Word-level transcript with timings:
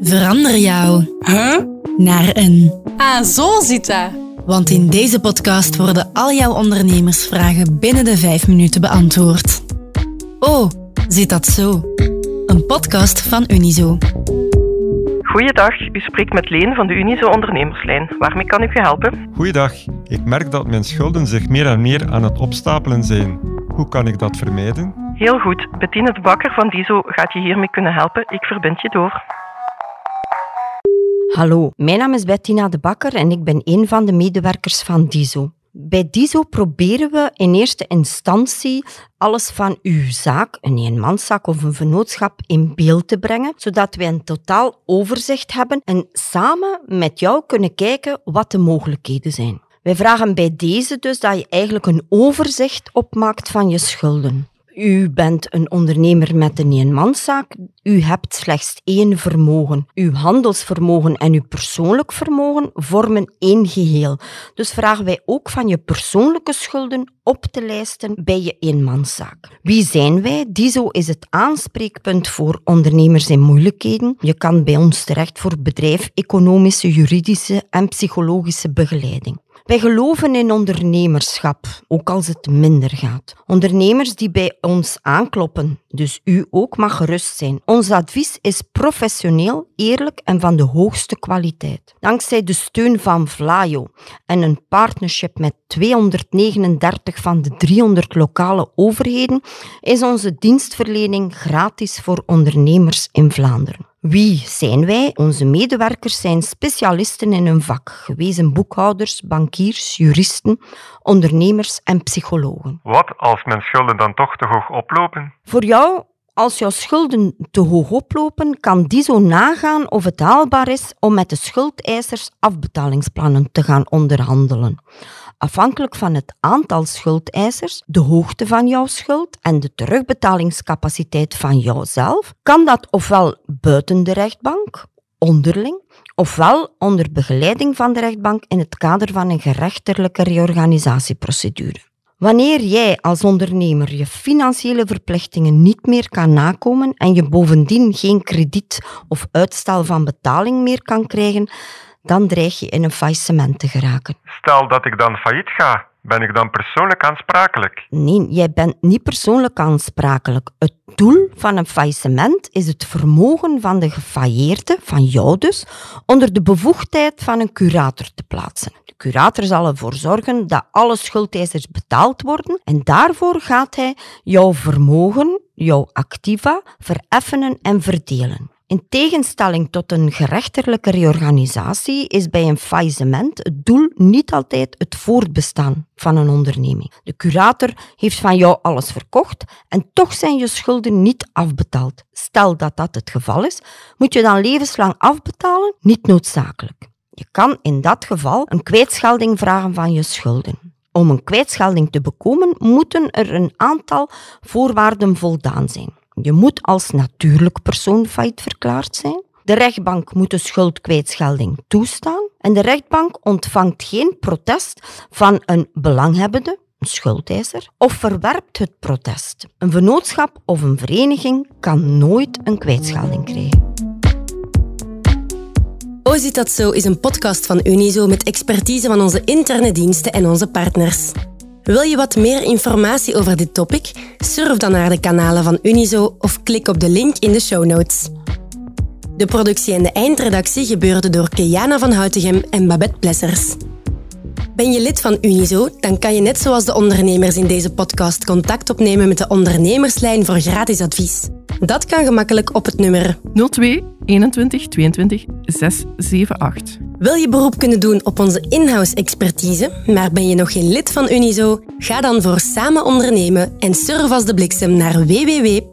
Verander 0.00 0.56
jou 0.58 1.04
Huh? 1.20 1.58
naar 1.96 2.30
een. 2.32 2.72
Ah, 2.96 3.22
zo 3.22 3.60
zit 3.60 3.86
dat. 3.86 4.10
Want 4.46 4.70
in 4.70 4.88
deze 4.90 5.20
podcast 5.20 5.76
worden 5.76 6.10
al 6.12 6.32
jouw 6.32 6.52
ondernemersvragen 6.52 7.78
binnen 7.78 8.04
de 8.04 8.16
vijf 8.16 8.48
minuten 8.48 8.80
beantwoord. 8.80 9.62
Oh, 10.38 10.70
zit 11.08 11.28
dat 11.28 11.46
zo? 11.46 11.82
Een 12.46 12.66
podcast 12.66 13.20
van 13.28 13.44
Unizo. 13.46 13.98
Goeiedag, 15.22 15.80
u 15.92 16.00
spreekt 16.00 16.32
met 16.32 16.50
Leen 16.50 16.74
van 16.74 16.86
de 16.86 16.94
Unizo 16.94 17.26
Ondernemerslijn. 17.26 18.10
Waarmee 18.18 18.46
kan 18.46 18.62
ik 18.62 18.78
u 18.78 18.80
helpen? 18.80 19.28
Goeiedag, 19.34 19.72
ik 20.04 20.24
merk 20.24 20.50
dat 20.50 20.66
mijn 20.66 20.84
schulden 20.84 21.26
zich 21.26 21.48
meer 21.48 21.66
en 21.66 21.80
meer 21.80 22.10
aan 22.12 22.22
het 22.22 22.38
opstapelen 22.38 23.04
zijn. 23.04 23.38
Hoe 23.74 23.88
kan 23.88 24.06
ik 24.06 24.18
dat 24.18 24.36
vermijden? 24.36 25.03
Heel 25.14 25.38
goed, 25.38 25.78
Bettine 25.78 26.12
de 26.12 26.20
Bakker 26.20 26.52
van 26.54 26.68
DISO 26.68 27.02
gaat 27.04 27.32
je 27.32 27.40
hiermee 27.40 27.70
kunnen 27.70 27.92
helpen. 27.92 28.24
Ik 28.28 28.44
verbind 28.44 28.80
je 28.80 28.88
door. 28.88 29.22
Hallo, 31.34 31.70
mijn 31.76 31.98
naam 31.98 32.14
is 32.14 32.24
Bettina 32.24 32.68
de 32.68 32.78
Bakker 32.78 33.14
en 33.14 33.30
ik 33.30 33.44
ben 33.44 33.60
een 33.64 33.88
van 33.88 34.04
de 34.04 34.12
medewerkers 34.12 34.82
van 34.82 35.06
DISO. 35.06 35.52
Bij 35.70 36.08
DISO 36.10 36.42
proberen 36.42 37.10
we 37.10 37.30
in 37.34 37.54
eerste 37.54 37.84
instantie 37.88 38.84
alles 39.18 39.50
van 39.50 39.78
uw 39.82 40.10
zaak, 40.10 40.58
een 40.60 40.78
eenmanszaak 40.78 41.46
of 41.46 41.62
een 41.62 41.74
vennootschap, 41.74 42.40
in 42.46 42.72
beeld 42.74 43.08
te 43.08 43.18
brengen, 43.18 43.52
zodat 43.56 43.94
wij 43.94 44.08
een 44.08 44.24
totaal 44.24 44.80
overzicht 44.86 45.52
hebben 45.52 45.80
en 45.84 46.08
samen 46.12 46.80
met 46.86 47.20
jou 47.20 47.42
kunnen 47.46 47.74
kijken 47.74 48.20
wat 48.24 48.50
de 48.50 48.58
mogelijkheden 48.58 49.32
zijn. 49.32 49.60
Wij 49.82 49.94
vragen 49.94 50.34
bij 50.34 50.50
deze 50.56 50.98
dus 50.98 51.20
dat 51.20 51.38
je 51.38 51.46
eigenlijk 51.48 51.86
een 51.86 52.06
overzicht 52.08 52.90
opmaakt 52.92 53.50
van 53.50 53.68
je 53.68 53.78
schulden. 53.78 54.48
U 54.76 55.10
bent 55.10 55.54
een 55.54 55.70
ondernemer 55.70 56.36
met 56.36 56.58
een 56.58 56.72
eenmanszaak. 56.72 57.56
U 57.82 58.00
hebt 58.00 58.34
slechts 58.34 58.80
één 58.84 59.18
vermogen. 59.18 59.86
Uw 59.94 60.12
handelsvermogen 60.12 61.16
en 61.16 61.32
uw 61.32 61.44
persoonlijk 61.48 62.12
vermogen 62.12 62.70
vormen 62.74 63.32
één 63.38 63.66
geheel. 63.66 64.18
Dus 64.54 64.72
vragen 64.72 65.04
wij 65.04 65.20
ook 65.24 65.50
van 65.50 65.68
je 65.68 65.78
persoonlijke 65.78 66.52
schulden 66.52 67.12
op 67.22 67.44
te 67.44 67.66
lijsten 67.66 68.14
bij 68.24 68.40
je 68.40 68.56
eenmanszaak. 68.58 69.58
Wie 69.62 69.84
zijn 69.84 70.22
wij? 70.22 70.44
DISO 70.48 70.88
is 70.88 71.06
het 71.06 71.26
aanspreekpunt 71.30 72.28
voor 72.28 72.60
ondernemers 72.64 73.30
in 73.30 73.40
moeilijkheden. 73.40 74.16
Je 74.18 74.34
kan 74.34 74.64
bij 74.64 74.76
ons 74.76 75.04
terecht 75.04 75.38
voor 75.38 75.54
bedrijf, 75.58 76.10
economische, 76.14 76.92
juridische 76.92 77.62
en 77.70 77.88
psychologische 77.88 78.72
begeleiding. 78.72 79.42
Wij 79.64 79.78
geloven 79.78 80.34
in 80.34 80.52
ondernemerschap, 80.52 81.66
ook 81.88 82.10
als 82.10 82.26
het 82.26 82.46
minder 82.46 82.90
gaat. 82.90 83.34
Ondernemers 83.46 84.14
die 84.14 84.30
bij 84.30 84.56
ons 84.60 84.98
aankloppen, 85.02 85.80
dus 85.88 86.20
u 86.24 86.46
ook 86.50 86.76
mag 86.76 86.96
gerust 86.96 87.36
zijn. 87.36 87.60
Ons 87.64 87.90
advies 87.90 88.38
is 88.40 88.62
professioneel, 88.72 89.68
eerlijk 89.76 90.20
en 90.24 90.40
van 90.40 90.56
de 90.56 90.62
hoogste 90.62 91.18
kwaliteit. 91.18 91.94
Dankzij 92.00 92.42
de 92.42 92.52
steun 92.52 93.00
van 93.00 93.28
Vlaio 93.28 93.86
en 94.26 94.42
een 94.42 94.66
partnership 94.68 95.38
met 95.38 95.54
239 95.66 97.16
van 97.16 97.42
de 97.42 97.56
300 97.56 98.14
lokale 98.14 98.70
overheden 98.74 99.40
is 99.80 100.02
onze 100.02 100.34
dienstverlening 100.38 101.36
gratis 101.36 101.98
voor 101.98 102.22
ondernemers 102.26 103.08
in 103.12 103.32
Vlaanderen. 103.32 103.93
Wie 104.08 104.36
zijn 104.36 104.86
wij? 104.86 105.10
Onze 105.14 105.44
medewerkers 105.44 106.20
zijn 106.20 106.42
specialisten 106.42 107.32
in 107.32 107.46
hun 107.46 107.62
vak, 107.62 107.90
gewezen 107.90 108.52
boekhouders, 108.52 109.22
bankiers, 109.22 109.96
juristen, 109.96 110.58
ondernemers 111.02 111.80
en 111.84 112.02
psychologen. 112.02 112.80
Wat 112.82 113.12
als 113.16 113.44
mijn 113.44 113.60
schulden 113.60 113.96
dan 113.96 114.14
toch 114.14 114.36
te 114.36 114.46
hoog 114.46 114.70
oplopen? 114.70 115.34
Voor 115.44 115.64
jou, 115.64 116.02
als 116.34 116.58
jouw 116.58 116.70
schulden 116.70 117.36
te 117.50 117.60
hoog 117.60 117.90
oplopen, 117.90 118.60
kan 118.60 118.82
die 118.82 119.02
zo 119.02 119.18
nagaan 119.18 119.90
of 119.90 120.04
het 120.04 120.20
haalbaar 120.20 120.68
is 120.68 120.94
om 120.98 121.14
met 121.14 121.28
de 121.28 121.36
schuldeisers 121.36 122.30
afbetalingsplannen 122.38 123.48
te 123.52 123.62
gaan 123.62 123.90
onderhandelen. 123.90 124.78
Afhankelijk 125.38 125.94
van 125.94 126.14
het 126.14 126.34
aantal 126.40 126.84
schuldeisers, 126.84 127.82
de 127.86 128.00
hoogte 128.00 128.46
van 128.46 128.66
jouw 128.66 128.86
schuld 128.86 129.38
en 129.40 129.60
de 129.60 129.74
terugbetalingscapaciteit 129.74 131.34
van 131.34 131.58
jouzelf, 131.58 132.34
kan 132.42 132.64
dat 132.64 132.86
ofwel 132.90 133.36
buiten 133.46 134.04
de 134.04 134.12
rechtbank, 134.12 134.84
onderling, 135.18 135.82
ofwel 136.14 136.74
onder 136.78 137.12
begeleiding 137.12 137.76
van 137.76 137.92
de 137.92 138.00
rechtbank 138.00 138.44
in 138.48 138.58
het 138.58 138.76
kader 138.76 139.12
van 139.12 139.30
een 139.30 139.40
gerechtelijke 139.40 140.22
reorganisatieprocedure. 140.22 141.80
Wanneer 142.16 142.60
jij 142.60 142.98
als 143.00 143.24
ondernemer 143.24 143.94
je 143.94 144.06
financiële 144.06 144.86
verplichtingen 144.86 145.62
niet 145.62 145.86
meer 145.86 146.08
kan 146.08 146.32
nakomen 146.32 146.92
en 146.94 147.14
je 147.14 147.28
bovendien 147.28 147.94
geen 147.94 148.22
krediet 148.22 148.78
of 149.08 149.26
uitstel 149.30 149.84
van 149.84 150.04
betaling 150.04 150.62
meer 150.62 150.82
kan 150.82 151.06
krijgen, 151.06 151.48
dan 152.04 152.28
dreig 152.28 152.58
je 152.58 152.68
in 152.68 152.84
een 152.84 152.90
faillissement 152.90 153.58
te 153.58 153.68
geraken. 153.68 154.16
Stel 154.24 154.68
dat 154.68 154.86
ik 154.86 154.98
dan 154.98 155.16
failliet 155.16 155.48
ga, 155.48 155.86
ben 156.00 156.22
ik 156.22 156.34
dan 156.34 156.50
persoonlijk 156.50 157.04
aansprakelijk? 157.04 157.86
Nee, 157.88 158.26
jij 158.28 158.50
bent 158.50 158.74
niet 158.80 159.02
persoonlijk 159.02 159.58
aansprakelijk. 159.58 160.50
Het 160.58 160.74
doel 160.94 161.28
van 161.34 161.56
een 161.56 161.66
faillissement 161.66 162.48
is 162.52 162.66
het 162.66 162.86
vermogen 162.86 163.60
van 163.60 163.78
de 163.78 163.90
gefailleerde, 163.90 164.78
van 164.82 165.02
jou 165.02 165.38
dus, 165.38 165.66
onder 166.06 166.32
de 166.32 166.42
bevoegdheid 166.42 167.22
van 167.22 167.40
een 167.40 167.52
curator 167.52 168.06
te 168.14 168.22
plaatsen. 168.22 168.72
De 168.84 168.94
curator 168.96 169.44
zal 169.44 169.66
ervoor 169.66 169.94
zorgen 169.94 170.46
dat 170.46 170.66
alle 170.70 170.96
schuldeisers 170.96 171.68
betaald 171.68 172.22
worden 172.22 172.60
en 172.64 172.80
daarvoor 172.82 173.40
gaat 173.40 173.76
hij 173.76 173.96
jouw 174.22 174.52
vermogen, 174.52 175.40
jouw 175.54 175.88
activa, 175.92 176.62
vereffenen 176.78 177.58
en 177.62 177.82
verdelen. 177.82 178.50
In 178.66 178.86
tegenstelling 178.88 179.68
tot 179.70 179.92
een 179.92 180.12
gerechtelijke 180.12 180.90
reorganisatie 180.90 182.08
is 182.08 182.28
bij 182.28 182.48
een 182.48 182.58
faillissement 182.58 183.38
het 183.38 183.64
doel 183.64 183.90
niet 183.94 184.32
altijd 184.32 184.74
het 184.78 184.94
voortbestaan 184.94 185.86
van 185.94 186.16
een 186.16 186.28
onderneming. 186.28 186.92
De 187.02 187.16
curator 187.16 187.72
heeft 187.96 188.20
van 188.20 188.36
jou 188.36 188.58
alles 188.62 188.92
verkocht 188.92 189.44
en 189.68 189.90
toch 189.92 190.12
zijn 190.12 190.36
je 190.36 190.46
schulden 190.46 191.02
niet 191.02 191.28
afbetaald. 191.32 192.02
Stel 192.12 192.56
dat 192.56 192.76
dat 192.76 192.94
het 192.94 193.10
geval 193.10 193.44
is, 193.44 193.60
moet 193.96 194.12
je 194.14 194.22
dan 194.22 194.40
levenslang 194.40 194.94
afbetalen? 194.98 195.74
Niet 195.80 196.06
noodzakelijk. 196.06 196.88
Je 197.10 197.26
kan 197.30 197.58
in 197.62 197.80
dat 197.80 198.04
geval 198.04 198.46
een 198.48 198.62
kwijtschelding 198.62 199.38
vragen 199.38 199.74
van 199.74 199.92
je 199.92 200.02
schulden. 200.02 200.58
Om 200.92 201.10
een 201.10 201.24
kwijtschelding 201.24 201.90
te 201.90 202.00
bekomen, 202.00 202.54
moeten 202.58 203.10
er 203.10 203.34
een 203.34 203.52
aantal 203.56 204.10
voorwaarden 204.40 205.16
voldaan 205.16 205.68
zijn. 205.68 206.02
Je 206.22 206.32
moet 206.32 206.62
als 206.62 206.90
natuurlijk 206.90 207.62
persoon 207.62 208.06
failliet 208.06 208.40
verklaard 208.40 208.96
zijn. 208.96 209.22
De 209.44 209.54
rechtbank 209.54 210.14
moet 210.14 210.30
de 210.30 210.38
schuldkwijtschelding 210.38 211.58
toestaan. 211.68 212.28
En 212.38 212.52
de 212.52 212.60
rechtbank 212.60 213.26
ontvangt 213.26 213.82
geen 213.82 214.16
protest 214.20 214.80
van 215.10 215.42
een 215.44 215.68
belanghebbende, 215.72 216.58
een 216.78 216.86
schuldeiser, 216.86 217.68
of 217.78 217.92
verwerpt 217.92 218.58
het 218.58 218.78
protest. 218.78 219.46
Een 219.58 219.70
vennootschap 219.70 220.38
of 220.44 220.62
een 220.62 220.78
vereniging 220.78 221.48
kan 221.60 221.98
nooit 221.98 222.38
een 222.44 222.58
kwijtschelding 222.58 223.24
krijgen. 223.24 223.72
Oh, 226.02 226.14
zit 226.14 226.34
dat 226.34 226.50
zo 226.50 226.70
is 226.70 226.84
een 226.84 227.00
podcast 227.00 227.46
van 227.46 227.60
Unizo 227.64 228.06
met 228.06 228.22
expertise 228.22 228.86
van 228.86 229.00
onze 229.00 229.22
interne 229.24 229.72
diensten 229.72 230.12
en 230.12 230.26
onze 230.26 230.46
partners. 230.46 231.12
Wil 231.64 231.80
je 231.80 231.96
wat 231.96 232.16
meer 232.16 232.42
informatie 232.42 233.16
over 233.16 233.36
dit 233.36 233.54
topic? 233.54 233.92
Surf 234.18 234.56
dan 234.56 234.70
naar 234.70 234.88
de 234.88 235.00
kanalen 235.00 235.44
van 235.44 235.58
Unizo 235.62 236.16
of 236.18 236.42
klik 236.42 236.68
op 236.68 236.80
de 236.80 236.88
link 236.88 237.18
in 237.18 237.32
de 237.32 237.40
show 237.40 237.64
notes. 237.64 238.08
De 239.16 239.26
productie 239.26 239.74
en 239.74 239.82
de 239.82 239.92
eindredactie 239.92 240.66
gebeurden 240.66 241.12
door 241.12 241.28
Keana 241.28 241.78
van 241.78 241.92
Houtegem 241.92 242.42
en 242.50 242.66
Babette 242.66 242.98
Plessers. 242.98 243.54
Ben 244.56 244.72
je 244.72 244.80
lid 244.80 245.00
van 245.00 245.18
Unizo, 245.20 245.68
dan 245.80 245.98
kan 245.98 246.14
je 246.14 246.20
net 246.20 246.38
zoals 246.38 246.64
de 246.64 246.74
ondernemers 246.74 247.36
in 247.36 247.46
deze 247.46 247.72
podcast 247.72 248.24
contact 248.24 248.70
opnemen 248.70 249.08
met 249.08 249.18
de 249.18 249.28
ondernemerslijn 249.28 250.24
voor 250.24 250.40
gratis 250.40 250.80
advies. 250.80 251.28
Dat 251.60 251.84
kan 251.84 252.04
gemakkelijk 252.04 252.54
op 252.54 252.64
het 252.64 252.78
nummer 252.78 253.18
02 253.34 253.84
21 254.04 254.68
22 254.68 255.24
678. 255.42 256.76
Wil 257.04 257.14
je 257.14 257.28
beroep 257.28 257.58
kunnen 257.58 257.80
doen 257.80 258.04
op 258.04 258.18
onze 258.18 258.44
in-house 258.48 258.94
expertise, 258.94 259.70
maar 259.86 260.12
ben 260.12 260.28
je 260.28 260.34
nog 260.34 260.52
geen 260.52 260.68
lid 260.68 260.92
van 260.92 261.10
Unizo? 261.10 261.60
Ga 261.78 262.00
dan 262.00 262.22
voor 262.22 262.40
samen 262.40 262.84
ondernemen 262.84 263.52
en 263.58 263.74
surf 263.74 264.10
als 264.10 264.24
de 264.24 264.34
bliksem 264.34 264.76
naar 264.76 265.06
www.unizo.be. 265.06 265.72